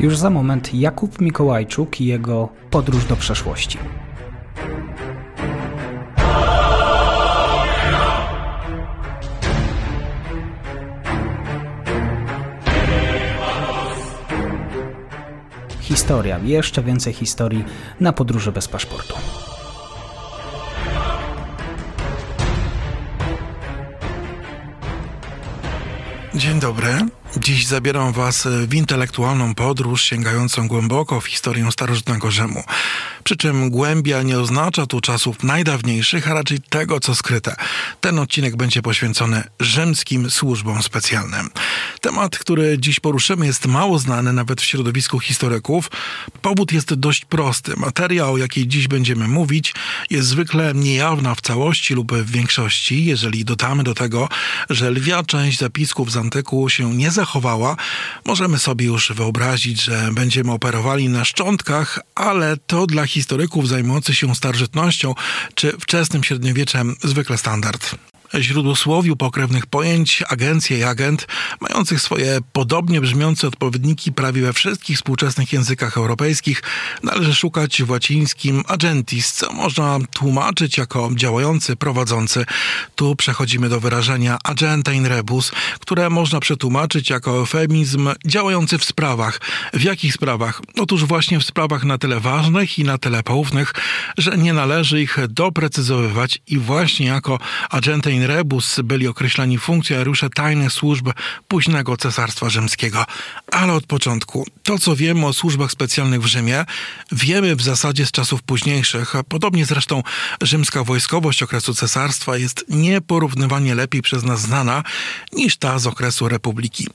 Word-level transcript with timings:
Już 0.00 0.16
za 0.16 0.30
moment 0.30 0.74
Jakub 0.74 1.20
Mikołajczuk 1.20 2.00
i 2.00 2.06
jego 2.06 2.48
podróż 2.70 3.04
do 3.04 3.16
przeszłości. 3.16 3.78
Historia, 15.80 16.38
jeszcze 16.38 16.82
więcej 16.82 17.12
historii 17.12 17.64
na 18.00 18.12
podróży 18.12 18.52
bez 18.52 18.68
paszportu. 18.68 19.14
Dzień 26.34 26.60
dobry. 26.60 27.17
Dziś 27.36 27.66
zabieram 27.66 28.12
Was 28.12 28.48
w 28.66 28.74
intelektualną 28.74 29.54
podróż 29.54 30.02
sięgającą 30.02 30.68
głęboko 30.68 31.20
w 31.20 31.26
historię 31.26 31.72
starożytnego 31.72 32.30
Rzymu. 32.30 32.62
Przy 33.28 33.36
czym 33.36 33.70
głębia 33.70 34.22
nie 34.22 34.38
oznacza 34.38 34.86
tu 34.86 35.00
czasów 35.00 35.42
najdawniejszych, 35.42 36.30
a 36.30 36.34
raczej 36.34 36.58
tego, 36.60 37.00
co 37.00 37.14
skryte. 37.14 37.56
Ten 38.00 38.18
odcinek 38.18 38.56
będzie 38.56 38.82
poświęcony 38.82 39.44
rzymskim 39.60 40.30
służbom 40.30 40.82
specjalnym. 40.82 41.50
Temat, 42.00 42.38
który 42.38 42.78
dziś 42.78 43.00
poruszymy, 43.00 43.46
jest 43.46 43.66
mało 43.66 43.98
znany 43.98 44.32
nawet 44.32 44.60
w 44.60 44.64
środowisku 44.64 45.18
historyków. 45.20 45.90
Powód 46.42 46.72
jest 46.72 46.94
dość 46.94 47.24
prosty. 47.24 47.72
Materia, 47.76 48.28
o 48.28 48.36
jakiej 48.36 48.68
dziś 48.68 48.88
będziemy 48.88 49.28
mówić, 49.28 49.74
jest 50.10 50.28
zwykle 50.28 50.74
niejawna 50.74 51.34
w 51.34 51.40
całości 51.40 51.94
lub 51.94 52.12
w 52.12 52.30
większości, 52.30 53.04
jeżeli 53.04 53.44
dodamy 53.44 53.84
do 53.84 53.94
tego, 53.94 54.28
że 54.70 54.90
lwia 54.90 55.22
część 55.22 55.58
zapisków 55.58 56.12
z 56.12 56.16
antyku 56.16 56.68
się 56.68 56.94
nie 56.94 57.10
zachowała, 57.10 57.76
możemy 58.24 58.58
sobie 58.58 58.86
już 58.86 59.12
wyobrazić, 59.12 59.82
że 59.82 60.10
będziemy 60.12 60.52
operowali 60.52 61.08
na 61.08 61.24
szczątkach, 61.24 62.00
ale 62.14 62.56
to 62.66 62.86
dla 62.86 63.06
historyków 63.18 63.68
zajmujących 63.68 64.16
się 64.18 64.34
starożytnością 64.34 65.14
czy 65.54 65.72
wczesnym 65.80 66.24
średniowieczem 66.24 66.96
zwykle 67.02 67.38
standard 67.38 67.94
źródłosłowiu 68.34 69.16
pokrewnych 69.16 69.66
pojęć 69.66 70.22
agencje 70.28 70.78
i 70.78 70.82
agent, 70.82 71.26
mających 71.60 72.00
swoje 72.00 72.38
podobnie 72.52 73.00
brzmiące 73.00 73.48
odpowiedniki 73.48 74.12
prawie 74.12 74.42
we 74.42 74.52
wszystkich 74.52 74.96
współczesnych 74.96 75.52
językach 75.52 75.96
europejskich, 75.96 76.62
należy 77.02 77.34
szukać 77.34 77.82
w 77.82 77.90
łacińskim 77.90 78.62
agentis, 78.66 79.32
co 79.32 79.52
można 79.52 79.98
tłumaczyć 80.14 80.78
jako 80.78 81.10
działający, 81.14 81.76
prowadzący. 81.76 82.44
Tu 82.96 83.16
przechodzimy 83.16 83.68
do 83.68 83.80
wyrażenia 83.80 84.38
agenta 84.44 84.92
in 84.92 85.06
rebus, 85.06 85.52
które 85.80 86.10
można 86.10 86.40
przetłumaczyć 86.40 87.10
jako 87.10 87.30
eufemizm 87.38 88.08
działający 88.26 88.78
w 88.78 88.84
sprawach. 88.84 89.40
W 89.72 89.82
jakich 89.82 90.14
sprawach? 90.14 90.62
Otóż 90.78 91.04
właśnie 91.04 91.40
w 91.40 91.44
sprawach 91.44 91.84
na 91.84 91.98
tyle 91.98 92.20
ważnych 92.20 92.78
i 92.78 92.84
na 92.84 92.98
tyle 92.98 93.22
poufnych, 93.22 93.74
że 94.18 94.38
nie 94.38 94.52
należy 94.52 95.02
ich 95.02 95.18
doprecyzowywać 95.28 96.38
i 96.46 96.58
właśnie 96.58 97.06
jako 97.06 97.38
agenta 97.70 98.10
in 98.10 98.17
in 98.18 98.26
rebus 98.26 98.80
byli 98.84 99.06
określani 99.06 99.58
funkcjonariusze 99.58 100.30
tajnych 100.30 100.72
służb 100.72 101.08
późnego 101.48 101.96
Cesarstwa 101.96 102.50
Rzymskiego. 102.50 103.04
Ale 103.52 103.72
od 103.72 103.86
początku, 103.86 104.46
to 104.62 104.78
co 104.78 104.96
wiemy 104.96 105.26
o 105.26 105.32
służbach 105.32 105.72
specjalnych 105.72 106.22
w 106.22 106.26
Rzymie, 106.26 106.64
wiemy 107.12 107.56
w 107.56 107.62
zasadzie 107.62 108.06
z 108.06 108.10
czasów 108.10 108.42
późniejszych. 108.42 109.14
Podobnie 109.28 109.66
zresztą 109.66 110.02
rzymska 110.42 110.84
wojskowość 110.84 111.42
okresu 111.42 111.74
cesarstwa 111.74 112.36
jest 112.36 112.64
nieporównywanie 112.68 113.74
lepiej 113.74 114.02
przez 114.02 114.22
nas 114.22 114.40
znana 114.40 114.82
niż 115.32 115.56
ta 115.56 115.78
z 115.78 115.86
okresu 115.86 116.28
republiki. 116.28 116.86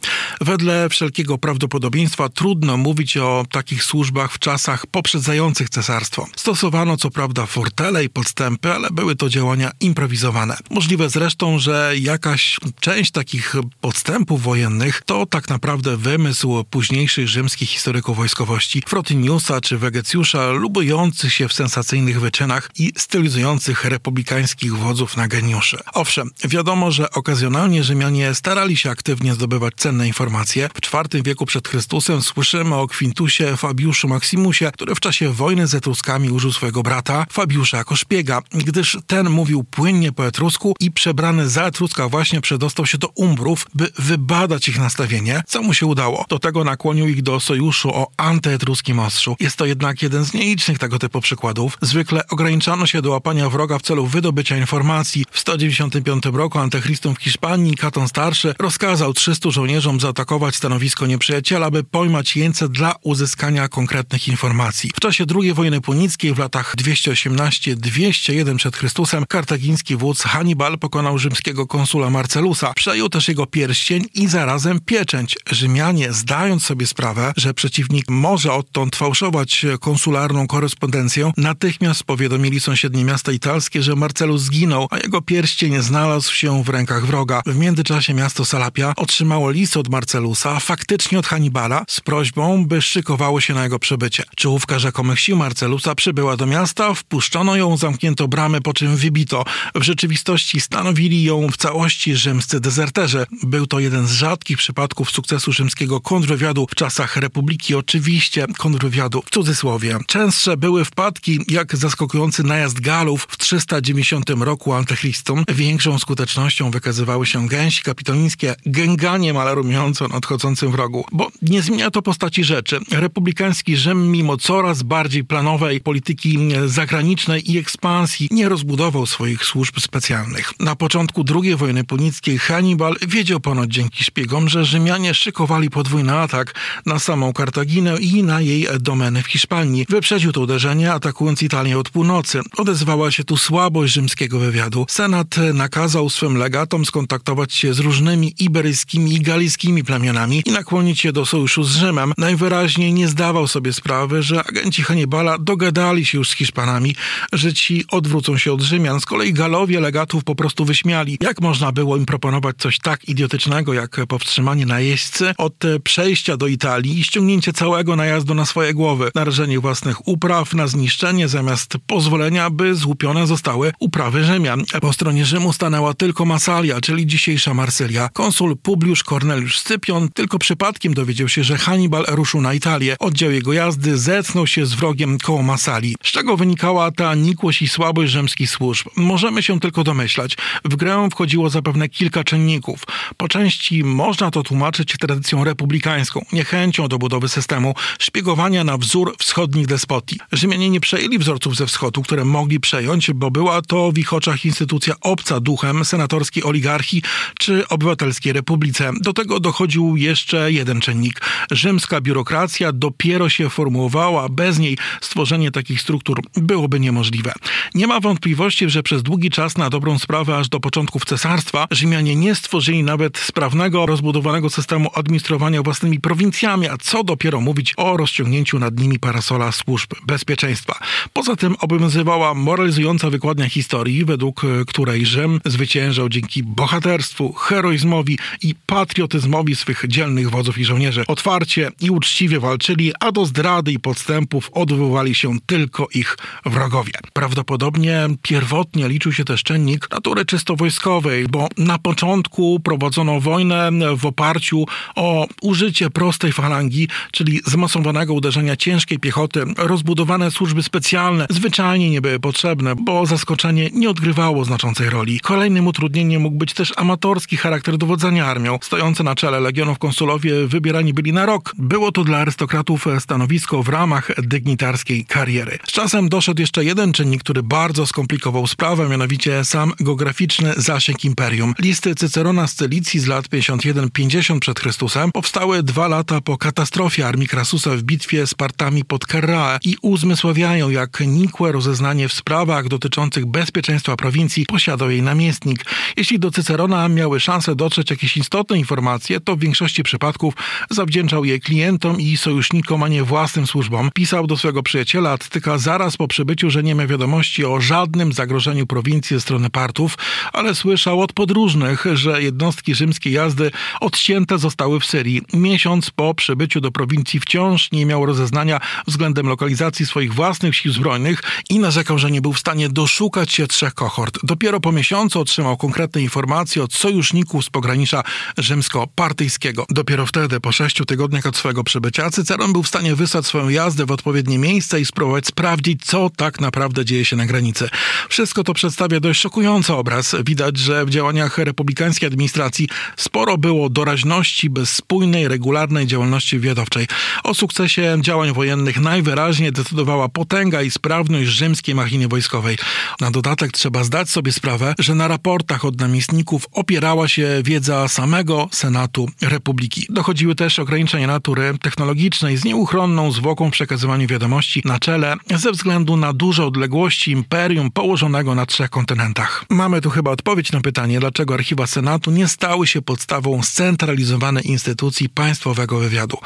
Wedle 0.41 0.89
wszelkiego 0.89 1.37
prawdopodobieństwa 1.37 2.29
trudno 2.29 2.77
mówić 2.77 3.17
o 3.17 3.45
takich 3.51 3.83
służbach 3.83 4.31
w 4.31 4.39
czasach 4.39 4.85
poprzedzających 4.87 5.69
cesarstwo. 5.69 6.27
Stosowano 6.35 6.97
co 6.97 7.09
prawda 7.09 7.45
fortele 7.45 8.03
i 8.03 8.09
podstępy, 8.09 8.73
ale 8.73 8.91
były 8.91 9.15
to 9.15 9.29
działania 9.29 9.71
improwizowane. 9.79 10.57
Możliwe 10.69 11.09
zresztą, 11.13 11.59
że 11.59 11.93
jakaś 11.99 12.57
część 12.79 13.11
takich 13.11 13.55
podstępów 13.81 14.43
wojennych 14.43 15.01
to 15.05 15.25
tak 15.25 15.49
naprawdę 15.49 15.97
wymysł 15.97 16.63
późniejszych 16.69 17.27
rzymskich 17.27 17.69
historyków 17.69 18.17
wojskowości 18.17 18.83
Frotiniusa 18.87 19.61
czy 19.61 19.77
Wegecjusza, 19.77 20.51
lubujących 20.51 21.33
się 21.33 21.47
w 21.47 21.53
sensacyjnych 21.53 22.19
wyczynach 22.19 22.69
i 22.79 22.93
stylizujących 22.97 23.85
republikańskich 23.85 24.77
wodzów 24.77 25.17
na 25.17 25.27
geniuszy. 25.27 25.77
Owszem, 25.93 26.29
wiadomo, 26.43 26.91
że 26.91 27.11
okazjonalnie 27.11 27.83
Rzymianie 27.83 28.35
starali 28.35 28.77
się 28.77 28.89
aktywnie 28.89 29.33
zdobywać 29.33 29.73
cenne 29.77 30.07
informacje. 30.07 30.69
W 30.73 30.93
IV 30.93 31.23
wieku 31.23 31.45
przed 31.45 31.67
Chrystusem 31.67 32.21
słyszymy 32.21 32.75
o 32.75 32.87
Quintusie 32.87 33.57
Fabiuszu 33.57 34.07
Maximusie, 34.07 34.71
który 34.73 34.95
w 34.95 34.99
czasie 34.99 35.33
wojny 35.33 35.67
z 35.67 35.75
Etruskami 35.75 36.29
użył 36.29 36.53
swojego 36.53 36.83
brata 36.83 37.25
Fabiusza 37.31 37.77
jako 37.77 37.95
szpiega, 37.95 38.41
gdyż 38.53 38.97
ten 39.07 39.29
mówił 39.29 39.63
płynnie 39.63 40.11
po 40.11 40.27
etrusku 40.27 40.75
i 40.79 40.91
przebrany 41.03 41.49
za 41.49 41.63
Etruska 41.63 42.09
właśnie 42.09 42.41
przedostał 42.41 42.85
się 42.85 42.97
do 42.97 43.07
Umbrów, 43.07 43.67
by 43.75 43.89
wybadać 43.97 44.67
ich 44.67 44.79
nastawienie, 44.79 45.43
co 45.47 45.61
mu 45.61 45.73
się 45.73 45.85
udało. 45.85 46.25
Do 46.29 46.39
tego 46.39 46.63
nakłonił 46.63 47.07
ich 47.07 47.21
do 47.21 47.39
sojuszu 47.39 47.89
o 47.89 48.07
antyetruskim 48.17 48.99
ostrzu. 48.99 49.35
Jest 49.39 49.55
to 49.55 49.65
jednak 49.65 50.01
jeden 50.01 50.25
z 50.25 50.33
nielicznych 50.33 50.79
tego 50.79 50.99
typu 50.99 51.21
przykładów. 51.21 51.77
Zwykle 51.81 52.27
ograniczano 52.27 52.87
się 52.87 53.01
do 53.01 53.11
łapania 53.11 53.49
wroga 53.49 53.79
w 53.79 53.81
celu 53.81 54.05
wydobycia 54.05 54.57
informacji. 54.57 55.25
W 55.31 55.39
195 55.39 56.25
roku 56.25 56.59
antychrystum 56.59 57.15
w 57.15 57.19
Hiszpanii 57.19 57.75
Katon 57.75 58.07
Starszy 58.07 58.55
rozkazał 58.59 59.13
300 59.13 59.51
żołnierzom 59.51 59.99
zaatakować 59.99 60.55
stanowisko 60.55 61.07
nieprzyjaciela, 61.07 61.71
by 61.71 61.83
pojmać 61.83 62.35
jeńce 62.35 62.69
dla 62.69 62.95
uzyskania 63.01 63.67
konkretnych 63.67 64.27
informacji. 64.27 64.91
W 64.95 64.99
czasie 64.99 65.25
II 65.41 65.53
wojny 65.53 65.81
punickiej 65.81 66.33
w 66.33 66.39
latach 66.39 66.75
218-201 66.75 68.55
przed 68.55 68.77
Chrystusem 68.77 69.25
kartagiński 69.25 69.95
wódz 69.95 70.23
Hannibal 70.23 70.77
pokonał 70.79 70.92
rzymskiego 71.15 71.67
konsula 71.67 72.09
Marcelusa. 72.09 72.73
Przejął 72.73 73.09
też 73.09 73.27
jego 73.27 73.45
pierścień 73.45 74.05
i 74.13 74.27
zarazem 74.27 74.79
pieczęć. 74.79 75.37
Rzymianie, 75.51 76.13
zdając 76.13 76.65
sobie 76.65 76.87
sprawę, 76.87 77.33
że 77.37 77.53
przeciwnik 77.53 78.05
może 78.09 78.53
odtąd 78.53 78.95
fałszować 78.95 79.65
konsularną 79.79 80.47
korespondencję, 80.47 81.31
natychmiast 81.37 82.03
powiadomili 82.03 82.59
sąsiednie 82.59 83.05
miasta 83.05 83.31
italskie, 83.31 83.83
że 83.83 83.95
Marcelus 83.95 84.41
zginął, 84.41 84.87
a 84.91 84.97
jego 84.97 85.21
pierścień 85.21 85.81
znalazł 85.81 86.33
się 86.33 86.63
w 86.63 86.69
rękach 86.69 87.05
wroga. 87.05 87.41
W 87.45 87.55
międzyczasie 87.55 88.13
miasto 88.13 88.45
Salapia 88.45 88.93
otrzymało 88.95 89.51
list 89.51 89.77
od 89.77 89.89
Marcelusa, 89.89 90.59
faktycznie 90.59 91.19
od 91.19 91.27
Hannibala, 91.27 91.85
z 91.87 92.01
prośbą, 92.01 92.65
by 92.65 92.81
szykowało 92.81 93.41
się 93.41 93.53
na 93.53 93.63
jego 93.63 93.79
przybycie. 93.79 94.23
Czołówka 94.35 94.79
rzekomych 94.79 95.19
sił 95.19 95.37
Marcelusa 95.37 95.95
przybyła 95.95 96.37
do 96.37 96.45
miasta, 96.45 96.93
wpuszczono 96.93 97.55
ją, 97.55 97.77
zamknięto 97.77 98.27
bramy, 98.27 98.61
po 98.61 98.73
czym 98.73 98.95
wybito. 98.95 99.45
W 99.75 99.83
rzeczywistości 99.83 100.61
stanowili 100.83 101.23
ją 101.23 101.47
w 101.51 101.57
całości 101.57 102.15
rzymscy 102.15 102.59
dezerterzy. 102.59 103.25
Był 103.43 103.67
to 103.67 103.79
jeden 103.79 104.07
z 104.07 104.11
rzadkich 104.11 104.57
przypadków 104.57 105.11
sukcesu 105.11 105.51
rzymskiego 105.51 106.01
kontrwywiadu 106.01 106.67
w 106.69 106.75
czasach 106.75 107.17
Republiki. 107.17 107.75
Oczywiście 107.75 108.45
kontrwywiadu 108.57 109.21
w 109.21 109.29
cudzysłowie. 109.29 109.97
Częstsze 110.07 110.57
były 110.57 110.85
wpadki, 110.85 111.39
jak 111.47 111.77
zaskakujący 111.77 112.43
najazd 112.43 112.79
Galów 112.79 113.27
w 113.29 113.37
390 113.37 114.29
roku 114.29 114.73
Antychristum. 114.73 115.43
Większą 115.47 115.99
skutecznością 115.99 116.71
wykazywały 116.71 117.25
się 117.25 117.47
gęsi 117.47 117.83
kapitolińskie, 117.83 118.55
gęganiem 118.65 119.37
alarmującym 119.37 120.07
nadchodzącym 120.07 120.71
wrogu. 120.71 121.05
Bo 121.11 121.31
nie 121.41 121.61
zmienia 121.61 121.91
to 121.91 122.01
postaci 122.01 122.43
rzeczy. 122.43 122.79
Republikański 122.91 123.77
Rzym, 123.77 124.11
mimo 124.11 124.37
coraz 124.37 124.83
bardziej 124.83 125.23
planowej 125.23 125.81
polityki 125.81 126.37
zagranicznej 126.65 127.51
i 127.51 127.57
ekspansji, 127.57 128.27
nie 128.31 128.49
rozbudował 128.49 129.05
swoich 129.05 129.45
służb 129.45 129.79
specjalnych. 129.79 130.53
Na 130.59 130.72
początku 130.75 131.23
II 131.43 131.55
wojny 131.55 131.83
punickiej 131.83 132.39
Hannibal 132.39 132.95
wiedział 133.07 133.39
ponoć 133.39 133.73
dzięki 133.73 134.03
szpiegom, 134.03 134.49
że 134.49 134.65
Rzymianie 134.65 135.13
szykowali 135.13 135.69
podwójny 135.69 136.13
atak 136.17 136.55
na 136.85 136.99
samą 136.99 137.33
Kartaginę 137.33 137.97
i 137.99 138.23
na 138.23 138.41
jej 138.41 138.67
domeny 138.79 139.23
w 139.23 139.27
Hiszpanii. 139.27 139.85
Wyprzedził 139.89 140.31
to 140.31 140.41
uderzenie, 140.41 140.93
atakując 140.93 141.41
Italię 141.41 141.79
od 141.79 141.89
północy. 141.89 142.41
Odezwała 142.57 143.11
się 143.11 143.23
tu 143.23 143.37
słabość 143.37 143.93
rzymskiego 143.93 144.39
wywiadu. 144.39 144.85
Senat 144.89 145.35
nakazał 145.53 146.09
swym 146.09 146.37
legatom 146.37 146.85
skontaktować 146.85 147.53
się 147.53 147.73
z 147.73 147.79
różnymi 147.79 148.33
iberyjskimi 148.39 149.13
i 149.13 149.21
galijskimi 149.21 149.83
plemionami 149.83 150.43
i 150.45 150.51
nakłonić 150.51 150.99
się 150.99 151.13
do 151.13 151.25
sojuszu 151.25 151.63
z 151.63 151.75
Rzymem. 151.75 152.13
Najwyraźniej 152.17 152.93
nie 152.93 153.07
zdawał 153.07 153.47
sobie 153.47 153.73
sprawy, 153.73 154.23
że 154.23 154.43
agenci 154.43 154.83
Hannibala 154.83 155.37
dogadali 155.37 156.05
się 156.05 156.17
już 156.17 156.29
z 156.29 156.33
Hiszpanami, 156.33 156.95
że 157.33 157.53
ci 157.53 157.85
odwrócą 157.91 158.37
się 158.37 158.53
od 158.53 158.61
Rzymian. 158.61 159.01
Z 159.01 159.05
kolei 159.05 159.33
Galowie 159.33 159.79
legatów 159.79 160.23
po 160.23 160.35
prostu 160.35 160.62
Senatu 160.63 160.65
wyśmiali. 160.65 161.17
Jak 161.21 161.41
można 161.41 161.71
było 161.71 161.97
im 161.97 162.05
proponować 162.05 162.55
coś 162.57 162.79
tak 162.79 163.09
idiotycznego, 163.09 163.73
jak 163.73 163.97
powstrzymanie 164.07 164.65
najeźdźcy 164.65 165.33
od 165.37 165.53
przejścia 165.83 166.37
do 166.37 166.47
Italii 166.47 166.99
i 166.99 167.03
ściągnięcie 167.03 167.53
całego 167.53 167.95
najazdu 167.95 168.33
na 168.33 168.45
swoje 168.45 168.73
głowy, 168.73 169.11
narażenie 169.15 169.59
własnych 169.59 170.07
upraw 170.07 170.53
na 170.53 170.67
zniszczenie 170.67 171.27
zamiast 171.27 171.77
pozwolenia, 171.87 172.49
by 172.49 172.75
złupione 172.75 173.27
zostały 173.27 173.73
uprawy 173.79 174.23
Rzymian. 174.23 174.63
Po 174.81 174.93
stronie 174.93 175.25
Rzymu 175.25 175.53
stanęła 175.53 175.93
tylko 175.93 176.25
Masalia, 176.25 176.81
czyli 176.81 177.07
dzisiejsza 177.07 177.53
Marsylia. 177.53 178.09
Konsul 178.13 178.57
Publiusz 178.57 179.03
Corneliusz 179.03 179.59
Scypion 179.59 180.09
tylko 180.13 180.39
przypadkiem 180.39 180.93
dowiedział 180.93 181.29
się, 181.29 181.43
że 181.43 181.57
Hannibal 181.57 182.05
ruszył 182.07 182.41
na 182.41 182.53
Italię. 182.53 182.95
Oddział 182.99 183.31
jego 183.31 183.53
jazdy 183.53 183.97
zetknął 183.97 184.47
się 184.47 184.65
z 184.65 184.73
wrogiem 184.73 185.17
koło 185.17 185.43
Masalii. 185.43 185.95
Z 186.03 186.11
czego 186.11 186.37
wynikała 186.37 186.91
ta 186.91 187.15
nikłość 187.15 187.61
i 187.61 187.67
słabość 187.67 188.11
rzymskich 188.11 188.49
służb? 188.49 188.87
Możemy 188.95 189.43
się 189.43 189.59
tylko 189.59 189.83
domyślać. 189.83 190.37
W 190.65 190.75
grę 190.75 191.07
wchodziło 191.11 191.49
zapewne 191.49 191.89
kilka 191.89 192.23
czynników. 192.23 192.83
Po 193.17 193.27
części 193.27 193.83
można 193.83 194.31
to 194.31 194.43
tłumaczyć 194.43 194.97
tradycją 194.99 195.43
republikańską, 195.43 196.25
niechęcią 196.33 196.87
do 196.87 196.97
budowy 196.97 197.29
systemu, 197.29 197.75
szpiegowania 197.99 198.63
na 198.63 198.77
wzór 198.77 199.15
wschodnich 199.19 199.67
despotii. 199.67 200.19
Rzymianie 200.31 200.69
nie 200.69 200.79
przejęli 200.79 201.17
wzorców 201.19 201.55
ze 201.55 201.65
wschodu, 201.65 202.01
które 202.01 202.25
mogli 202.25 202.59
przejąć, 202.59 203.11
bo 203.11 203.31
była 203.31 203.61
to 203.61 203.91
w 203.91 203.97
ich 203.97 204.13
oczach 204.13 204.45
instytucja 204.45 204.95
obca 205.01 205.39
duchem 205.39 205.85
senatorskiej 205.85 206.43
oligarchii 206.43 207.01
czy 207.39 207.67
obywatelskiej 207.67 208.33
republice. 208.33 208.91
Do 209.01 209.13
tego 209.13 209.39
dochodził 209.39 209.97
jeszcze 209.97 210.51
jeden 210.51 210.81
czynnik. 210.81 211.21
Rzymska 211.51 212.01
biurokracja 212.01 212.71
dopiero 212.71 213.29
się 213.29 213.49
formułowała, 213.49 214.29
bez 214.29 214.59
niej 214.59 214.77
stworzenie 215.01 215.51
takich 215.51 215.81
struktur 215.81 216.21
byłoby 216.35 216.79
niemożliwe. 216.79 217.33
Nie 217.75 217.87
ma 217.87 217.99
wątpliwości, 217.99 218.69
że 218.69 218.83
przez 218.83 219.03
długi 219.03 219.29
czas 219.29 219.57
na 219.57 219.69
dobrą 219.69 219.99
sprawę 219.99 220.32
aż 220.37 220.49
do 220.49 220.59
początków 220.59 221.05
cesarstwa 221.05 221.67
Rzymianie 221.71 222.15
nie 222.15 222.35
stworzyli 222.35 222.83
nawet 222.83 223.17
sprawnego, 223.17 223.85
rozbudowanego 223.85 224.49
systemu 224.49 224.89
administrowania 224.93 225.63
własnymi 225.63 225.99
prowincjami, 225.99 226.67
a 226.67 226.77
co 226.77 227.03
dopiero 227.03 227.41
mówić 227.41 227.73
o 227.77 227.97
rozciągnięciu 227.97 228.59
nad 228.59 228.79
nimi 228.79 228.99
parasola 228.99 229.51
służb 229.51 229.93
bezpieczeństwa. 230.07 230.79
Poza 231.13 231.35
tym 231.35 231.55
obowiązywała 231.59 232.33
moralizująca 232.33 233.09
wykładnia 233.09 233.49
historii, 233.49 234.05
według 234.05 234.41
której 234.67 235.05
Rzym 235.05 235.41
zwyciężał 235.45 236.09
dzięki 236.09 236.43
bohaterstwu, 236.43 237.33
heroizmowi 237.33 238.17
i 238.41 238.55
patriotyzmowi 238.65 239.55
swych 239.55 239.83
dzielnych 239.87 240.29
wodzów 240.29 240.57
i 240.57 240.65
żołnierzy. 240.65 241.03
Otwarcie 241.07 241.71
i 241.81 241.89
uczciwie 241.89 242.39
walczyli, 242.39 242.91
a 242.99 243.11
do 243.11 243.25
zdrady 243.25 243.71
i 243.71 243.79
podstępów 243.79 244.49
odwoływali 244.53 245.15
się 245.15 245.39
tylko 245.45 245.87
ich 245.93 246.17
wrogowie. 246.45 246.93
Prawdopodobnie 247.13 248.07
pierwotnie 248.21 248.89
liczył 248.89 249.13
się 249.13 249.25
też 249.25 249.43
czynnik 249.43 249.91
natury 249.91 250.22
czysto 250.25 250.55
wojskowej, 250.55 251.27
bo 251.27 251.47
na 251.57 251.77
początku 251.77 252.59
prowadzono 252.59 253.19
wojnę 253.19 253.69
w 253.97 254.05
oparciu 254.05 254.65
o 254.95 255.27
użycie 255.41 255.89
prostej 255.89 256.31
falangi, 256.31 256.87
czyli 257.11 257.41
zmasowanego 257.45 258.13
uderzenia 258.13 258.55
ciężkiej 258.55 258.99
piechoty. 258.99 259.43
Rozbudowane 259.57 260.31
służby 260.31 260.63
specjalne 260.63 261.27
zwyczajnie 261.29 261.89
nie 261.89 262.01
były 262.01 262.19
potrzebne, 262.19 262.75
bo 262.75 263.05
zaskoczenie 263.05 263.69
nie 263.73 263.89
odgrywało 263.89 264.45
znaczącej 264.45 264.89
roli. 264.89 265.19
Kolejnym 265.19 265.67
utrudnieniem 265.67 266.21
mógł 266.21 266.37
być 266.37 266.53
też 266.53 266.73
amatorski 266.77 267.37
charakter 267.37 267.77
dowodzenia 267.77 268.25
armią. 268.25 268.59
Stojące 268.61 269.03
na 269.03 269.15
czele 269.15 269.39
legionów 269.39 269.79
konsulowie 269.79 270.47
wybierani 270.47 270.93
byli 270.93 271.13
na 271.13 271.25
rok. 271.25 271.53
Było 271.57 271.91
to 271.91 272.03
dla 272.03 272.17
arystokratów 272.17 272.85
stanowisko 272.99 273.63
w 273.63 273.69
ramach 273.69 274.11
dygnitarskiej 274.17 275.05
kariery. 275.05 275.57
Z 275.67 275.71
czasem 275.71 276.09
doszedł 276.09 276.41
jeszcze 276.41 276.65
jeden 276.65 276.93
czynnik, 276.93 277.23
który 277.23 277.43
bardzo 277.43 277.85
skomplikował 277.85 278.47
sprawę, 278.47 278.89
mianowicie 278.89 279.45
sam 279.45 279.73
geograficzny 279.79 280.12
zasięg 280.57 281.05
imperium. 281.05 281.53
Listy 281.59 281.95
Cycerona 281.95 282.47
z 282.47 282.55
Celicji 282.55 282.99
z 282.99 283.07
lat 283.07 283.25
51-50 283.27 284.39
przed 284.39 284.59
Chrystusem 284.59 285.11
powstały 285.11 285.63
dwa 285.63 285.87
lata 285.87 286.21
po 286.21 286.37
katastrofie 286.37 287.07
armii 287.07 287.27
Krasusa 287.27 287.69
w 287.69 287.83
bitwie 287.83 288.27
z 288.27 288.33
partami 288.33 288.85
pod 288.85 289.05
Kerrae 289.05 289.59
i 289.63 289.75
uzmysławiają, 289.81 290.69
jak 290.69 290.99
nikłe 290.99 291.51
rozeznanie 291.51 292.07
w 292.09 292.13
sprawach 292.13 292.67
dotyczących 292.67 293.25
bezpieczeństwa 293.25 293.95
prowincji 293.95 294.45
posiadał 294.45 294.89
jej 294.89 295.01
namiestnik. 295.01 295.65
Jeśli 295.97 296.19
do 296.19 296.31
Cycerona 296.31 296.89
miały 296.89 297.19
szansę 297.19 297.55
dotrzeć 297.55 297.89
jakieś 297.89 298.17
istotne 298.17 298.57
informacje, 298.57 299.19
to 299.19 299.35
w 299.35 299.39
większości 299.39 299.83
przypadków 299.83 300.33
zawdzięczał 300.69 301.25
je 301.25 301.39
klientom 301.39 302.01
i 302.01 302.17
sojusznikom, 302.17 302.83
a 302.83 302.87
nie 302.87 303.03
własnym 303.03 303.47
służbom. 303.47 303.89
Pisał 303.93 304.27
do 304.27 304.37
swojego 304.37 304.63
przyjaciela 304.63 305.11
Attyka 305.11 305.57
zaraz 305.57 305.97
po 305.97 306.07
przybyciu, 306.07 306.49
że 306.49 306.63
nie 306.63 306.75
ma 306.75 306.87
wiadomości 306.87 307.45
o 307.45 307.61
żadnym 307.61 308.13
zagrożeniu 308.13 308.67
prowincji 308.67 309.15
ze 309.15 309.21
strony 309.21 309.49
partów, 309.49 309.97
ale 310.33 310.55
słyszał 310.55 311.01
od 311.01 311.13
podróżnych, 311.13 311.85
że 311.93 312.23
jednostki 312.23 312.75
rzymskiej 312.75 313.13
jazdy 313.13 313.51
odcięte 313.79 314.37
zostały 314.37 314.79
w 314.79 314.85
Syrii. 314.85 315.21
Miesiąc 315.33 315.91
po 315.91 316.13
przybyciu 316.13 316.61
do 316.61 316.71
prowincji 316.71 317.19
wciąż 317.19 317.71
nie 317.71 317.85
miał 317.85 318.05
rozeznania 318.05 318.59
względem 318.87 319.27
lokalizacji 319.27 319.85
swoich 319.85 320.13
własnych 320.13 320.55
sił 320.55 320.73
zbrojnych 320.73 321.23
i 321.49 321.59
narzekał, 321.59 321.99
że 321.99 322.11
nie 322.11 322.21
był 322.21 322.33
w 322.33 322.39
stanie 322.39 322.69
doszukać 322.69 323.33
się 323.33 323.47
trzech 323.47 323.73
kohort. 323.73 324.19
Dopiero 324.23 324.59
po 324.59 324.71
miesiącu 324.71 325.19
otrzymał 325.19 325.57
konkretne 325.57 326.01
informacje 326.01 326.63
od 326.63 326.73
sojuszników 326.73 327.45
z 327.45 327.49
pogranicza 327.49 328.03
rzymsko-partyjskiego. 328.37 329.65
Dopiero 329.69 330.05
wtedy, 330.05 330.39
po 330.39 330.51
sześciu 330.51 330.85
tygodniach 330.85 331.25
od 331.25 331.37
swojego 331.37 331.63
przybycia, 331.63 332.09
Cyceron 332.09 332.53
był 332.53 332.63
w 332.63 332.67
stanie 332.67 332.95
wysłać 332.95 333.25
swoją 333.25 333.49
jazdę 333.49 333.85
w 333.85 333.91
odpowiednie 333.91 334.37
miejsce 334.37 334.81
i 334.81 334.85
spróbować 334.85 335.27
sprawdzić, 335.27 335.85
co 335.85 336.09
tak 336.09 336.41
naprawdę 336.41 336.85
dzieje 336.85 337.05
się 337.05 337.15
na 337.15 337.25
granicy. 337.25 337.69
Wszystko 338.09 338.43
to 338.43 338.53
przedstawia 338.53 338.99
dość 338.99 339.21
szokujący 339.21 339.73
obraz. 339.73 339.92
Widać, 340.25 340.57
że 340.57 340.85
w 340.85 340.89
działaniach 340.89 341.37
republikańskiej 341.37 342.07
administracji 342.07 342.69
sporo 342.97 343.37
było 343.37 343.69
doraźności 343.69 344.49
bez 344.49 344.69
spójnej, 344.69 345.27
regularnej 345.27 345.87
działalności 345.87 346.39
wywiadowczej. 346.39 346.87
O 347.23 347.33
sukcesie 347.33 347.97
działań 348.01 348.33
wojennych 348.33 348.79
najwyraźniej 348.79 349.51
decydowała 349.51 350.09
potęga 350.09 350.61
i 350.61 350.71
sprawność 350.71 351.29
rzymskiej 351.29 351.75
machiny 351.75 352.07
wojskowej. 352.07 352.57
Na 353.01 353.11
dodatek 353.11 353.51
trzeba 353.51 353.83
zdać 353.83 354.09
sobie 354.09 354.31
sprawę, 354.31 354.75
że 354.79 354.95
na 354.95 355.07
raportach 355.07 355.65
od 355.65 355.79
namiestników 355.79 356.47
opierała 356.51 357.07
się 357.07 357.41
wiedza 357.43 357.87
samego 357.87 358.49
Senatu 358.51 359.07
Republiki. 359.21 359.87
Dochodziły 359.89 360.35
też 360.35 360.59
ograniczenia 360.59 361.07
natury 361.07 361.57
technologicznej 361.61 362.37
z 362.37 362.45
nieuchronną 362.45 363.11
zwłoką 363.11 363.49
w 363.49 363.51
przekazywaniu 363.51 364.07
wiadomości 364.07 364.61
na 364.65 364.79
czele 364.79 365.15
ze 365.35 365.51
względu 365.51 365.97
na 365.97 366.13
duże 366.13 366.45
odległości 366.45 367.11
imperium 367.11 367.71
położonego 367.71 368.35
na 368.35 368.45
trzech 368.45 368.69
kontynentach. 368.69 369.45
Mamy 369.49 369.81
tu 369.83 369.89
chyba 369.89 370.11
odpowiedź 370.11 370.51
na 370.51 370.61
pytanie, 370.61 370.99
dlaczego 370.99 371.33
archiwa 371.33 371.67
Senatu 371.67 372.11
nie 372.11 372.27
stały 372.27 372.67
się 372.67 372.81
podstawą 372.81 373.43
scentralizowanej 373.43 374.47
instytucji 374.47 375.09
państwowego 375.09 375.79
wywiadu. 375.79 376.17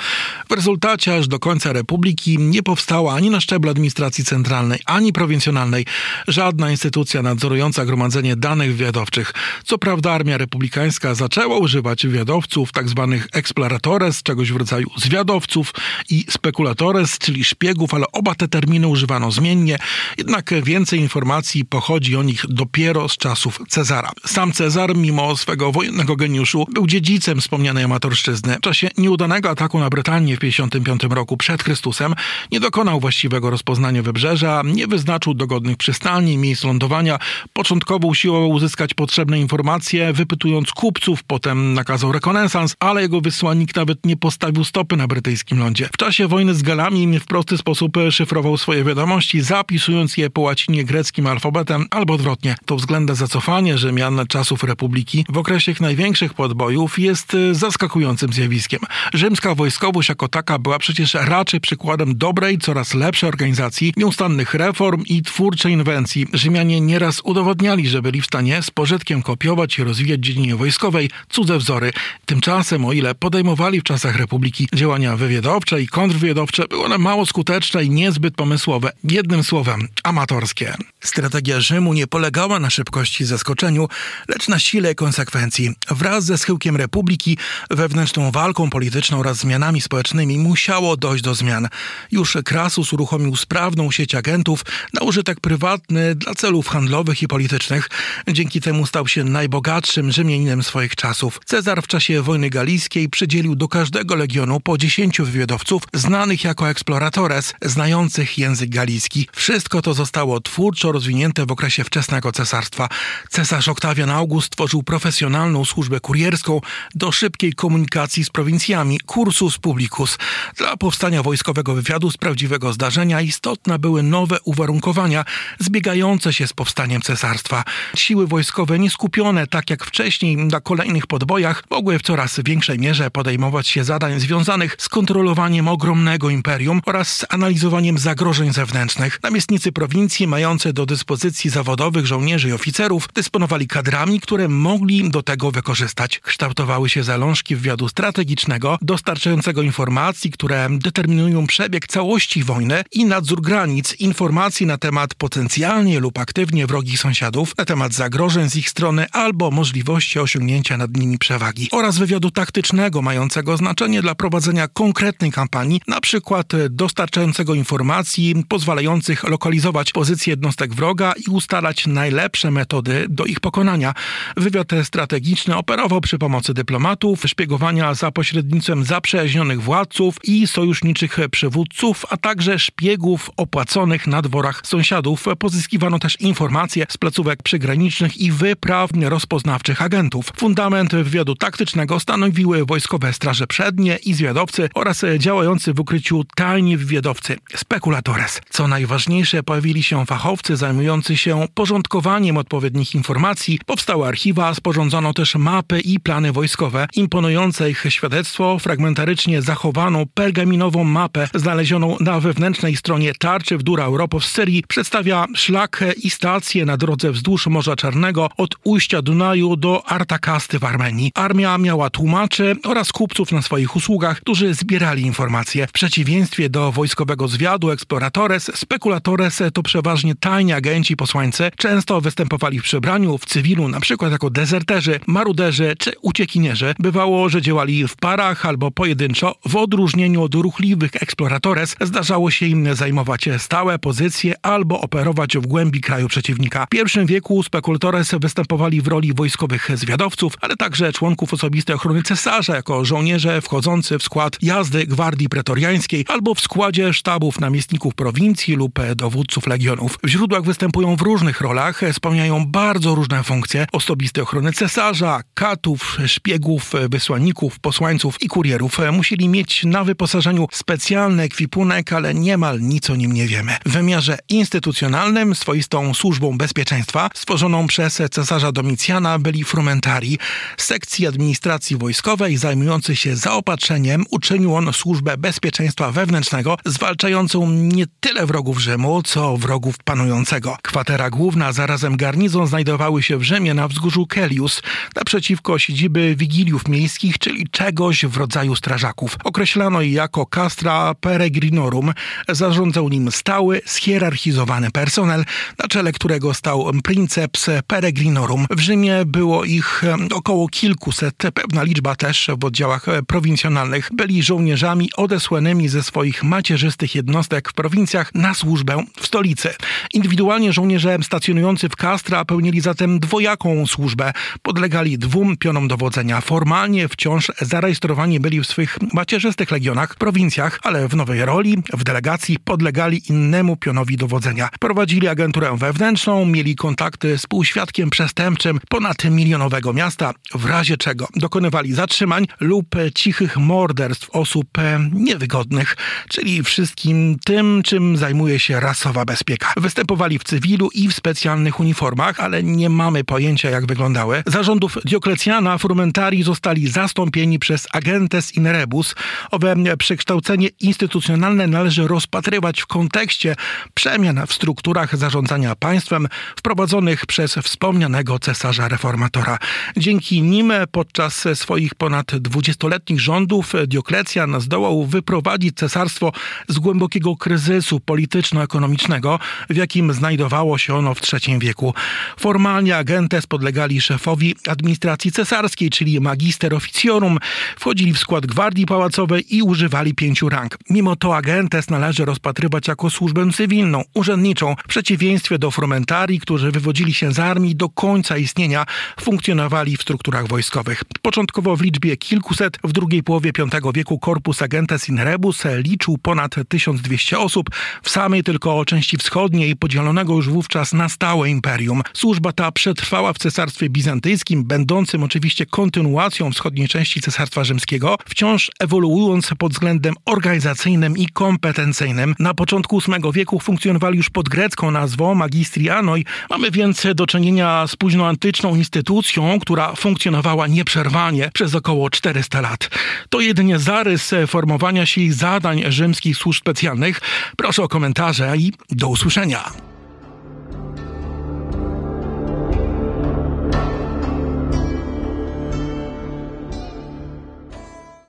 W 0.49 0.53
rezultacie 0.53 1.15
aż 1.15 1.27
do 1.27 1.39
końca 1.39 1.73
Republiki 1.73 2.39
nie 2.39 2.63
powstała 2.63 3.13
ani 3.13 3.29
na 3.29 3.41
szczeblu 3.41 3.71
administracji 3.71 4.25
centralnej, 4.25 4.79
ani 4.85 5.13
prowincjonalnej 5.13 5.85
żadna 6.27 6.71
instytucja 6.71 7.21
nadzorująca 7.21 7.85
gromadzenie 7.85 8.35
danych 8.35 8.75
wywiadowczych. 8.75 9.33
Co 9.65 9.77
prawda 9.77 10.11
armia 10.11 10.37
republikańska 10.37 11.15
zaczęła 11.15 11.57
używać 11.57 12.07
wywiadowców, 12.07 12.71
tzw. 12.71 13.17
Tak 13.19 13.37
exploratores, 13.37 14.23
czegoś 14.23 14.51
w 14.51 14.55
rodzaju 14.55 14.87
zwiadowców 14.97 15.73
i 16.09 16.25
spekulatores, 16.29 17.17
czyli 17.17 17.43
szpiegów, 17.43 17.93
ale 17.93 18.05
oba 18.11 18.35
te 18.35 18.47
terminy 18.47 18.87
używano 18.87 19.31
zmiennie, 19.31 19.77
jednak 20.17 20.53
więcej 20.63 20.99
informacji 20.99 21.65
pochodzi 21.65 22.15
o 22.15 22.23
nich 22.23 22.45
dopiero 22.49 23.09
z 23.09 23.17
czasów 23.47 23.67
Cezara. 23.69 24.11
Sam 24.25 24.51
Cezar, 24.51 24.95
mimo 24.95 25.37
swego 25.37 25.71
wojennego 25.71 26.15
geniuszu, 26.15 26.65
był 26.73 26.87
dziedzicem 26.87 27.41
wspomnianej 27.41 27.83
amatorszczyzny. 27.83 28.55
W 28.55 28.61
czasie 28.61 28.89
nieudanego 28.97 29.49
ataku 29.49 29.79
na 29.79 29.89
Brytanię 29.89 30.35
w 30.35 30.39
55 30.39 31.03
roku 31.09 31.37
przed 31.37 31.63
Chrystusem 31.63 32.15
nie 32.51 32.59
dokonał 32.59 32.99
właściwego 32.99 33.49
rozpoznania 33.49 34.03
wybrzeża, 34.03 34.61
nie 34.65 34.87
wyznaczył 34.87 35.33
dogodnych 35.33 35.77
przystani, 35.77 36.37
miejsc 36.37 36.63
lądowania, 36.63 37.19
początkowo 37.53 38.07
usiłował 38.07 38.49
uzyskać 38.49 38.93
potrzebne 38.93 39.39
informacje, 39.39 40.13
wypytując 40.13 40.71
kupców, 40.71 41.23
potem 41.23 41.73
nakazał 41.73 42.11
rekonesans, 42.11 42.75
ale 42.79 43.01
jego 43.01 43.21
wysłannik 43.21 43.75
nawet 43.75 44.05
nie 44.05 44.17
postawił 44.17 44.63
stopy 44.63 44.97
na 44.97 45.07
brytyjskim 45.07 45.59
lądzie. 45.59 45.89
W 45.93 45.97
czasie 45.97 46.27
wojny 46.27 46.53
z 46.53 46.61
Galami 46.61 47.19
w 47.19 47.25
prosty 47.25 47.57
sposób 47.57 47.97
szyfrował 48.11 48.57
swoje 48.57 48.83
wiadomości, 48.83 49.41
zapisując 49.41 50.17
je 50.17 50.29
po 50.29 50.41
łacinie 50.41 50.85
greckim 50.85 51.27
alfabetem 51.27 51.85
albo 51.91 52.13
odwrotnie. 52.13 52.55
To 52.65 52.75
względne 52.75 53.15
zacofanie 53.27 53.77
Rzymian 53.77 54.21
czasów 54.27 54.63
Republiki 54.63 55.25
w 55.29 55.37
okresie 55.37 55.71
ich 55.71 55.81
największych 55.81 56.33
podbojów 56.33 56.99
jest 56.99 57.33
y, 57.33 57.55
zaskakującym 57.55 58.33
zjawiskiem. 58.33 58.79
Rzymska 59.13 59.55
wojskowość 59.55 60.09
jako 60.09 60.27
taka 60.27 60.59
była 60.59 60.79
przecież 60.79 61.13
raczej 61.13 61.59
przykładem 61.59 62.17
dobrej, 62.17 62.57
coraz 62.57 62.93
lepszej 62.93 63.29
organizacji, 63.29 63.93
nieustannych 63.97 64.53
reform 64.53 65.03
i 65.05 65.21
twórczej 65.21 65.73
inwencji. 65.73 66.27
Rzymianie 66.33 66.81
nieraz 66.81 67.21
udowodniali, 67.23 67.87
że 67.87 68.01
byli 68.01 68.21
w 68.21 68.25
stanie 68.25 68.61
z 68.61 68.71
pożytkiem 68.71 69.21
kopiować 69.21 69.79
i 69.79 69.83
rozwijać 69.83 70.19
w 70.19 70.23
dziedzinie 70.23 70.55
wojskowej 70.55 71.09
cudze 71.29 71.57
wzory. 71.57 71.91
Tymczasem, 72.25 72.85
o 72.85 72.93
ile 72.93 73.15
podejmowali 73.15 73.81
w 73.81 73.83
czasach 73.83 74.15
Republiki 74.15 74.67
działania 74.73 75.17
wywiadowcze 75.17 75.81
i 75.81 75.87
kontrwywiadowcze, 75.87 76.67
były 76.67 76.85
one 76.85 76.97
mało 76.97 77.25
skuteczne 77.25 77.83
i 77.83 77.89
niezbyt 77.89 78.35
pomysłowe. 78.35 78.91
Jednym 79.03 79.43
słowem, 79.43 79.87
amatorskie. 80.03 80.75
Strategia 80.99 81.59
Rzymu 81.61 81.93
nie 81.93 82.07
polegała 82.07 82.59
na 82.59 82.69
szybkości 82.69 83.16
radości, 83.17 83.25
zaskoczeniu, 83.25 83.87
lecz 84.27 84.47
na 84.47 84.59
sile 84.59 84.95
konsekwencji. 84.95 85.75
Wraz 85.89 86.25
ze 86.25 86.37
schyłkiem 86.37 86.75
republiki, 86.75 87.37
wewnętrzną 87.69 88.31
walką 88.31 88.69
polityczną 88.69 89.19
oraz 89.19 89.37
zmianami 89.37 89.81
społecznymi 89.81 90.37
musiało 90.37 90.97
dojść 90.97 91.23
do 91.23 91.35
zmian. 91.35 91.67
Już 92.11 92.37
Krasus 92.45 92.93
uruchomił 92.93 93.35
sprawną 93.35 93.91
sieć 93.91 94.15
agentów 94.15 94.65
na 94.93 95.01
użytek 95.01 95.39
prywatny 95.39 96.15
dla 96.15 96.35
celów 96.35 96.67
handlowych 96.67 97.23
i 97.23 97.27
politycznych. 97.27 97.89
Dzięki 98.27 98.61
temu 98.61 98.85
stał 98.85 99.07
się 99.07 99.23
najbogatszym 99.23 100.11
Rzymianinem 100.11 100.63
swoich 100.63 100.95
czasów. 100.95 101.39
Cezar 101.45 101.81
w 101.81 101.87
czasie 101.87 102.21
wojny 102.21 102.49
galijskiej 102.49 103.09
przydzielił 103.09 103.55
do 103.55 103.67
każdego 103.67 104.15
legionu 104.15 104.59
po 104.59 104.77
dziesięciu 104.77 105.25
wywiadowców 105.25 105.83
znanych 105.93 106.43
jako 106.43 106.69
exploratores, 106.69 107.53
znających 107.61 108.37
język 108.37 108.69
galijski. 108.69 109.29
Wszystko 109.35 109.81
to 109.81 109.93
zostało 109.93 110.39
twórczo 110.39 110.91
rozwinięte 110.91 111.45
w 111.45 111.51
okresie 111.51 111.83
wczesnego 111.83 112.31
cesarstwa. 112.31 112.89
Cesarz 113.29 113.67
Oktawian 113.67 114.09
August 114.09 114.49
tworzył 114.49 114.83
profesjonalną 114.83 115.65
służbę 115.65 115.99
kurierską 115.99 116.61
do 116.95 117.11
szybkiej 117.11 117.53
komunikacji 117.53 118.25
z 118.25 118.29
prowincjami, 118.29 118.99
cursus 118.99 119.57
publicus. 119.57 120.17
Dla 120.57 120.77
powstania 120.77 121.23
wojskowego 121.23 121.73
wywiadu 121.73 122.11
z 122.11 122.17
prawdziwego 122.17 122.73
zdarzenia 122.73 123.21
istotne 123.21 123.79
były 123.79 124.03
nowe 124.03 124.37
uwarunkowania 124.43 125.25
zbiegające 125.59 126.33
się 126.33 126.47
z 126.47 126.53
powstaniem 126.53 127.01
cesarstwa. 127.01 127.63
Siły 127.95 128.27
wojskowe 128.27 128.79
nie 128.79 128.89
skupione 128.89 129.47
tak 129.47 129.69
jak 129.69 129.85
wcześniej 129.85 130.37
na 130.37 130.61
kolejnych 130.61 131.07
podbojach 131.07 131.63
mogły 131.69 131.99
w 131.99 132.01
coraz 132.01 132.39
większej 132.45 132.79
mierze 132.79 133.11
podejmować 133.11 133.67
się 133.67 133.83
zadań 133.83 134.19
związanych 134.19 134.75
z 134.79 134.89
kontrolowaniem 134.89 135.67
ogromnego 135.67 136.29
imperium 136.29 136.81
oraz 136.85 137.17
z 137.17 137.25
analizowaniem 137.29 137.97
zagrożeń 137.97 138.53
zewnętrznych. 138.53 139.19
Namiestnicy 139.23 139.71
prowincji 139.71 140.27
mający 140.27 140.73
do 140.73 140.85
dyspozycji 140.85 141.49
zawodowych 141.49 142.05
żołnierzy 142.05 142.49
i 142.49 142.53
oficerów 142.53 142.96
dysponowali 143.13 143.67
kadrami, 143.67 144.19
które 144.19 144.47
mogli 144.47 145.09
do 145.09 145.23
tego 145.23 145.51
wykorzystać. 145.51 146.19
Kształtowały 146.19 146.89
się 146.89 147.03
zalążki 147.03 147.55
wywiadu 147.55 147.89
strategicznego, 147.89 148.77
dostarczającego 148.81 149.61
informacji, 149.61 150.31
które 150.31 150.67
determinują 150.71 151.47
przebieg 151.47 151.87
całości 151.87 152.43
wojny 152.43 152.83
i 152.91 153.05
nadzór 153.05 153.41
granic, 153.41 153.95
informacji 153.99 154.65
na 154.65 154.77
temat 154.77 155.15
potencjalnie 155.15 155.99
lub 155.99 156.19
aktywnie 156.19 156.67
wrogich 156.67 156.99
sąsiadów, 156.99 157.57
na 157.57 157.65
temat 157.65 157.93
zagrożeń 157.93 158.49
z 158.49 158.55
ich 158.55 158.69
strony 158.69 159.05
albo 159.11 159.51
możliwości 159.51 160.19
osiągnięcia 160.19 160.77
nad 160.77 160.97
nimi 160.97 161.17
przewagi 161.17 161.67
oraz 161.71 161.97
wywiadu 161.97 162.31
taktycznego 162.31 163.01
mającego 163.01 163.57
znaczenie 163.57 164.01
dla 164.01 164.15
prowadzenia 164.15 164.67
konkretnej 164.67 165.31
kampanii, 165.31 165.81
na 165.87 166.01
przykład 166.01 166.47
dostarczającego 166.69 167.53
informacji 167.53 168.43
pozwalających 168.47 169.23
lokalizować 169.23 169.91
pozycje 169.91 170.31
jednostek 170.31 170.73
wroga 170.73 171.13
i 171.27 171.29
ustalać 171.29 171.87
najlepsze 171.87 172.51
metody 172.51 172.86
do 173.09 173.25
ich 173.25 173.39
pokonania. 173.39 173.93
Wywiad 174.37 174.71
strategiczny 174.83 175.55
operował 175.55 176.01
przy 176.01 176.17
pomocy 176.17 176.53
dyplomatów, 176.53 177.23
szpiegowania 177.25 177.93
za 177.93 178.11
pośrednictwem 178.11 178.83
zaprzyjaźnionych 178.83 179.61
władców 179.61 180.15
i 180.23 180.47
sojuszniczych 180.47 181.17
przywódców, 181.31 182.05
a 182.09 182.17
także 182.17 182.59
szpiegów 182.59 183.31
opłaconych 183.37 184.07
na 184.07 184.21
dworach 184.21 184.61
sąsiadów. 184.63 185.25
Pozyskiwano 185.39 185.99
też 185.99 186.21
informacje 186.21 186.85
z 186.89 186.97
placówek 186.97 187.43
przygranicznych 187.43 188.17
i 188.17 188.31
wypraw 188.31 188.89
rozpoznawczych 189.01 189.81
agentów. 189.81 190.31
Fundament 190.37 190.95
wywiadu 190.95 191.35
taktycznego 191.35 191.99
stanowiły 191.99 192.65
wojskowe 192.65 193.13
straże 193.13 193.47
przednie 193.47 193.95
i 193.95 194.13
zwiadowcy 194.13 194.69
oraz 194.73 195.05
działający 195.17 195.73
w 195.73 195.79
ukryciu 195.79 196.23
tajni 196.35 196.77
wywiadowcy, 196.77 197.37
spekulatores. 197.55 198.41
Co 198.49 198.67
najważniejsze, 198.67 199.43
pojawili 199.43 199.83
się 199.83 200.05
fachowcy 200.05 200.57
zajmujący 200.57 201.17
się 201.17 201.47
porządkowaniem 201.53 202.37
odpowiednich 202.37 202.76
informacji, 202.95 203.59
powstały 203.65 204.07
archiwa, 204.07 204.53
sporządzono 204.53 205.13
też 205.13 205.35
mapy 205.35 205.79
i 205.79 205.99
plany 205.99 206.31
wojskowe. 206.31 206.87
Imponujące 206.95 207.69
ich 207.69 207.85
świadectwo, 207.89 208.59
fragmentarycznie 208.59 209.41
zachowaną 209.41 210.05
pergaminową 210.13 210.83
mapę 210.83 211.29
znalezioną 211.33 211.97
na 211.99 212.19
wewnętrznej 212.19 212.75
stronie 212.75 213.13
tarczy 213.19 213.57
w 213.57 213.63
Dura 213.63 213.85
Europo 213.85 214.19
w 214.19 214.25
Syrii 214.25 214.63
przedstawia 214.67 215.25
szlak 215.35 215.83
i 216.03 216.09
stacje 216.09 216.65
na 216.65 216.77
drodze 216.77 217.11
wzdłuż 217.11 217.47
Morza 217.47 217.75
Czarnego 217.75 218.29
od 218.37 218.55
ujścia 218.63 219.01
Dunaju 219.01 219.55
do 219.55 219.87
Artakasty 219.87 220.59
w 220.59 220.63
Armenii. 220.63 221.11
Armia 221.15 221.57
miała 221.57 221.89
tłumaczy 221.89 222.55
oraz 222.63 222.91
kupców 222.91 223.31
na 223.31 223.41
swoich 223.41 223.75
usługach, 223.75 224.21
którzy 224.21 224.53
zbierali 224.53 225.01
informacje. 225.01 225.67
W 225.67 225.71
przeciwieństwie 225.71 226.49
do 226.49 226.71
wojskowego 226.71 227.27
zwiadu 227.27 227.71
Exploratores, 227.71 228.51
Spekulatores 228.55 229.41
to 229.53 229.63
przeważnie 229.63 230.15
tajni 230.15 230.53
agenci 230.53 230.95
posłańcy, 230.95 231.51
często 231.57 232.01
występowali 232.01 232.59
w 232.59 232.66
przebraniu, 232.67 233.17
w 233.17 233.25
cywilu, 233.25 233.67
na 233.67 233.79
przykład 233.79 234.11
jako 234.11 234.29
dezerterzy, 234.29 234.99
maruderzy 235.07 235.75
czy 235.79 235.91
uciekinierzy. 236.01 236.75
Bywało, 236.79 237.29
że 237.29 237.41
działali 237.41 237.87
w 237.87 237.95
parach 237.95 238.45
albo 238.45 238.71
pojedynczo. 238.71 239.35
W 239.45 239.55
odróżnieniu 239.55 240.23
od 240.23 240.35
ruchliwych 240.35 240.95
Exploratores 240.95 241.75
zdarzało 241.81 242.31
się 242.31 242.45
im 242.45 242.75
zajmować 242.75 243.29
stałe 243.37 243.79
pozycje 243.79 244.33
albo 244.41 244.81
operować 244.81 245.37
w 245.37 245.47
głębi 245.47 245.81
kraju 245.81 246.07
przeciwnika. 246.07 246.65
W 246.65 246.69
pierwszym 246.69 247.05
wieku 247.05 247.43
Spekulatores 247.43 248.11
występowali 248.21 248.81
w 248.81 248.87
roli 248.87 249.13
wojskowych 249.13 249.69
zwiadowców, 249.73 250.33
ale 250.41 250.55
także 250.55 250.93
członków 250.93 251.33
osobistej 251.33 251.75
ochrony 251.75 252.03
cesarza 252.03 252.55
jako 252.55 252.85
żołnierze 252.85 253.41
wchodzący 253.41 253.99
w 253.99 254.03
skład 254.03 254.37
jazdy 254.41 254.87
gwardii 254.87 255.29
pretoriańskiej 255.29 256.05
albo 256.07 256.35
w 256.35 256.41
składzie 256.41 256.93
sztabów 256.93 257.39
namiestników 257.39 257.95
prowincji 257.95 258.55
lub 258.55 258.79
dowódców 258.95 259.47
legionów. 259.47 259.99
W 260.03 260.07
źródłach 260.07 260.43
występują 260.43 260.95
w 260.95 261.01
różnych 261.01 261.41
rolach, 261.41 261.81
spełniają 261.91 262.45
bardzo 262.57 262.95
różne 262.95 263.23
funkcje 263.23 263.67
osobistej 263.71 264.23
ochrony 264.23 264.53
cesarza, 264.53 265.21
katów, 265.33 265.97
szpiegów, 266.07 266.71
wysłanników, 266.89 267.59
posłańców 267.59 268.21
i 268.21 268.27
kurierów. 268.27 268.77
Musieli 268.91 269.29
mieć 269.29 269.63
na 269.63 269.83
wyposażeniu 269.83 270.47
specjalny 270.51 271.23
ekwipunek, 271.23 271.93
ale 271.93 272.13
niemal 272.13 272.61
nic 272.61 272.89
o 272.89 272.95
nim 272.95 273.11
nie 273.11 273.27
wiemy. 273.27 273.57
W 273.65 273.71
wymiarze 273.71 274.17
instytucjonalnym 274.29 275.35
swoistą 275.35 275.93
służbą 275.93 276.37
bezpieczeństwa 276.37 277.09
stworzoną 277.13 277.67
przez 277.67 278.01
cesarza 278.11 278.51
Domicjana 278.51 279.19
byli 279.19 279.43
frumentari, 279.43 280.19
sekcji 280.57 281.07
administracji 281.07 281.77
wojskowej 281.77 282.37
zajmujący 282.37 282.95
się 282.95 283.15
zaopatrzeniem 283.15 284.05
uczynił 284.09 284.55
on 284.55 284.73
służbę 284.73 285.17
bezpieczeństwa 285.17 285.91
wewnętrznego, 285.91 286.57
zwalczającą 286.65 287.51
nie 287.51 287.85
tyle 287.99 288.25
wrogów 288.25 288.59
Rzymu, 288.59 289.03
co 289.03 289.37
wrogów 289.37 289.75
panującego. 289.83 290.57
Kwatera 290.61 291.09
główna, 291.09 291.53
zarazem 291.53 291.97
garnizon 291.97 292.46
znajdowały 292.47 293.03
się 293.03 293.17
w 293.17 293.23
Rzymie 293.23 293.53
na 293.53 293.67
wzgórzu 293.67 294.07
Kelius, 294.07 294.61
naprzeciwko 294.95 295.59
siedziby 295.59 296.15
wigiliów 296.15 296.67
miejskich, 296.67 297.17
czyli 297.17 297.47
czegoś 297.51 298.05
w 298.05 298.17
rodzaju 298.17 298.55
strażaków. 298.55 299.17
Określano 299.23 299.81
je 299.81 299.91
jako 299.91 300.25
castra 300.25 300.93
peregrinorum. 300.93 301.93
Zarządzał 302.29 302.89
nim 302.89 303.11
stały, 303.11 303.61
schierarchizowany 303.65 304.71
personel, 304.71 305.25
na 305.59 305.67
czele 305.67 305.91
którego 305.91 306.33
stał 306.33 306.71
princeps 306.83 307.49
peregrinorum. 307.67 308.45
W 308.49 308.59
Rzymie 308.59 309.05
było 309.05 309.43
ich 309.43 309.83
około 310.13 310.47
kilkuset, 310.47 311.15
pewna 311.33 311.63
liczba 311.63 311.95
też 311.95 312.29
w 312.39 312.45
oddziałach 312.45 312.85
prowincjonalnych. 313.07 313.89
Byli 313.93 314.23
żołnierzami 314.23 314.89
odesłanymi 314.95 315.67
ze 315.69 315.83
swoich 315.83 316.23
macierzystych 316.23 316.95
jednostek 316.95 317.49
w 317.49 317.53
prowincjach 317.53 318.15
na 318.15 318.33
służbę 318.33 318.83
w 318.99 319.07
stolicy. 319.07 319.53
Indywidualnie 319.93 320.53
żołnierze 320.53 320.97
stacjonujący 321.03 321.69
w 321.69 321.75
Castra 321.75 322.25
pełnili 322.27 322.61
zatem 322.61 322.99
dwojaką 322.99 323.67
służbę. 323.67 324.13
Podlegali 324.41 324.97
dwóm 324.97 325.37
pionom 325.37 325.67
dowodzenia. 325.67 326.21
Formalnie 326.21 326.87
wciąż 326.87 327.31
zarejestrowani 327.41 328.19
byli 328.19 328.41
w 328.41 328.47
swych 328.47 328.77
macierzystych 328.93 329.51
legionach, 329.51 329.95
prowincjach, 329.95 330.59
ale 330.63 330.87
w 330.87 330.95
nowej 330.95 331.25
roli, 331.25 331.57
w 331.73 331.83
delegacji 331.83 332.37
podlegali 332.39 333.01
innemu 333.09 333.55
pionowi 333.55 333.97
dowodzenia. 333.97 334.49
Prowadzili 334.59 335.07
agenturę 335.07 335.57
wewnętrzną, 335.57 336.25
mieli 336.25 336.55
kontakty 336.55 337.17
z 337.17 337.27
półświadkiem 337.27 337.89
przestępczym 337.89 338.59
ponad 338.69 339.03
milionowego 339.05 339.73
miasta, 339.73 340.13
w 340.35 340.45
razie 340.45 340.77
czego 340.77 341.07
dokonywali 341.15 341.73
zatrzymań 341.73 342.27
lub 342.39 342.75
cichych 342.95 343.37
morderstw 343.37 344.09
osób 344.09 344.47
niewygodnych, 344.93 345.77
czyli 346.09 346.43
wszystkim 346.43 347.17
tym, 347.25 347.61
czym 347.65 347.97
zajmuje 347.97 348.39
się 348.39 348.59
rasowa 348.59 349.05
bezpieka. 349.05 349.53
Występowali 349.57 350.19
w 350.19 350.23
cywilu 350.23 350.69
i 350.73 350.87
w 350.87 350.93
specjalnych 350.93 351.59
uniformach, 351.59 352.16
ale 352.17 352.43
nie 352.43 352.69
mamy 352.69 353.03
pojęcia 353.03 353.49
jak 353.49 353.65
wyglądały. 353.65 354.23
Zarządów 354.25 354.77
Dioklecjana 354.85 355.57
frumentarii 355.57 356.23
zostali 356.23 356.67
zastąpieni 356.67 357.39
przez 357.39 357.67
agentes 357.73 358.35
in 358.35 358.47
rebus. 358.47 358.95
Owe 359.31 359.55
przekształcenie 359.77 360.49
instytucjonalne 360.59 361.47
należy 361.47 361.87
rozpatrywać 361.87 362.61
w 362.61 362.67
kontekście 362.67 363.35
przemian 363.73 364.21
w 364.27 364.33
strukturach 364.33 364.97
zarządzania 364.97 365.55
państwem 365.55 366.07
wprowadzonych 366.35 367.05
przez 367.05 367.35
wspomnianego 367.35 368.19
cesarza 368.19 368.67
reformatora. 368.67 369.37
Dzięki 369.77 370.21
nim 370.21 370.53
podczas 370.71 371.27
swoich 371.33 371.75
ponad 371.75 372.15
dwudziestoletnich 372.15 372.99
rządów 372.99 373.53
Dioklecjan 373.67 374.41
zdołał 374.41 374.85
wyprowadzić 374.85 375.57
cesarstwo 375.57 376.11
z 376.47 376.59
głębokiego 376.59 377.15
kryzysu 377.15 377.79
polityczno-ekonomicznego, 377.79 379.19
w 379.49 379.55
jakim 379.55 379.93
znajdowało 379.93 380.57
się 380.57 380.75
ono 380.75 380.95
w 380.95 381.01
III 381.13 381.39
wieku. 381.39 381.73
Formalnie 382.19 382.77
agentes 382.77 383.27
podlegali 383.27 383.81
szefowi 383.81 384.35
administracji 384.47 385.11
cesarskiej, 385.11 385.69
czyli 385.69 385.99
magister 385.99 386.53
officiorum, 386.53 387.17
wchodzili 387.57 387.93
w 387.93 387.99
skład 387.99 388.25
gwardii 388.25 388.65
pałacowej 388.65 389.35
i 389.35 389.41
używali 389.41 389.93
pięciu 389.93 390.29
rang. 390.29 390.57
Mimo 390.69 390.95
to 390.95 391.15
agentes 391.15 391.69
należy 391.69 392.05
rozpatrywać 392.05 392.67
jako 392.67 392.89
służbę 392.89 393.31
cywilną, 393.31 393.83
urzędniczą, 393.93 394.55
w 394.63 394.67
przeciwieństwie 394.67 395.39
do 395.39 395.51
frumentarii, 395.51 396.19
którzy 396.19 396.51
wywodzili 396.51 396.93
się 396.93 397.11
z 397.11 397.19
armii 397.19 397.55
do 397.55 397.69
końca 397.69 398.17
istnienia 398.17 398.65
funkcjonowali 398.99 399.77
w 399.77 399.81
strukturach 399.81 400.27
wojskowych. 400.27 400.83
Początkowo 401.01 401.55
w 401.55 401.61
liczbie 401.61 401.97
kilkuset, 401.97 402.57
w 402.63 402.71
drugiej 402.71 403.03
połowie 403.03 403.31
V 403.37 403.71
wieku 403.73 403.99
Corpus 404.05 404.41
Agentes 404.41 404.89
in 404.89 404.99
Rebus 404.99 405.43
liczył 405.63 405.97
ponad 405.97 406.35
1200 406.47 407.19
osób, 407.19 407.49
w 407.83 407.89
samej 407.89 408.23
tylko 408.23 408.65
części 408.65 408.97
wschodniej 408.97 409.55
podzielonego 409.55 410.13
już 410.13 410.29
wówczas 410.29 410.73
na 410.73 410.89
stałe 410.89 411.29
imperium. 411.29 411.81
Służba 411.97 412.31
ta 412.31 412.51
przetrwała 412.51 413.13
w 413.13 413.17
cesarstwie 413.17 413.69
bizantyjskim, 413.69 414.43
będącym 414.43 415.03
oczywiście 415.03 415.45
kontynuacją 415.45 416.31
wschodniej 416.31 416.67
części 416.67 417.01
cesarstwa 417.01 417.43
rzymskiego, 417.43 417.95
wciąż 418.09 418.51
ewoluując 418.59 419.29
pod 419.37 419.51
względem 419.51 419.95
organizacyjnym 420.05 420.97
i 420.97 421.07
kompetencyjnym. 421.07 422.15
Na 422.19 422.33
początku 422.33 422.79
VIII 422.79 423.13
wieku 423.13 423.39
funkcjonowali 423.39 423.97
już 423.97 424.09
pod 424.09 424.29
grecką 424.29 424.71
nazwą 424.71 425.15
magistrianoi. 425.15 426.05
Mamy 426.29 426.51
więc 426.51 426.87
do 426.95 427.07
czynienia 427.07 427.67
z 427.67 427.75
późnoantyczną 427.75 428.55
instytucją, 428.55 429.39
która 429.39 429.75
funkcjonowała 429.75 430.47
nieprzerwanie 430.47 431.29
przez 431.33 431.55
około 431.55 431.89
400 431.89 432.41
lat. 432.41 432.69
To 433.09 433.19
jedynie 433.19 433.59
zarys 433.59 434.11
formowania 434.27 434.85
się 434.85 435.13
zadań 435.13 435.63
rzymskich 435.67 436.17
służb 436.17 436.39
specjalnych. 436.39 437.01
Proszę 437.37 437.63
o 437.63 437.67
komentarze 437.67 438.37
i 438.37 438.53
do 438.69 438.87
usłyszenia. 438.87 439.76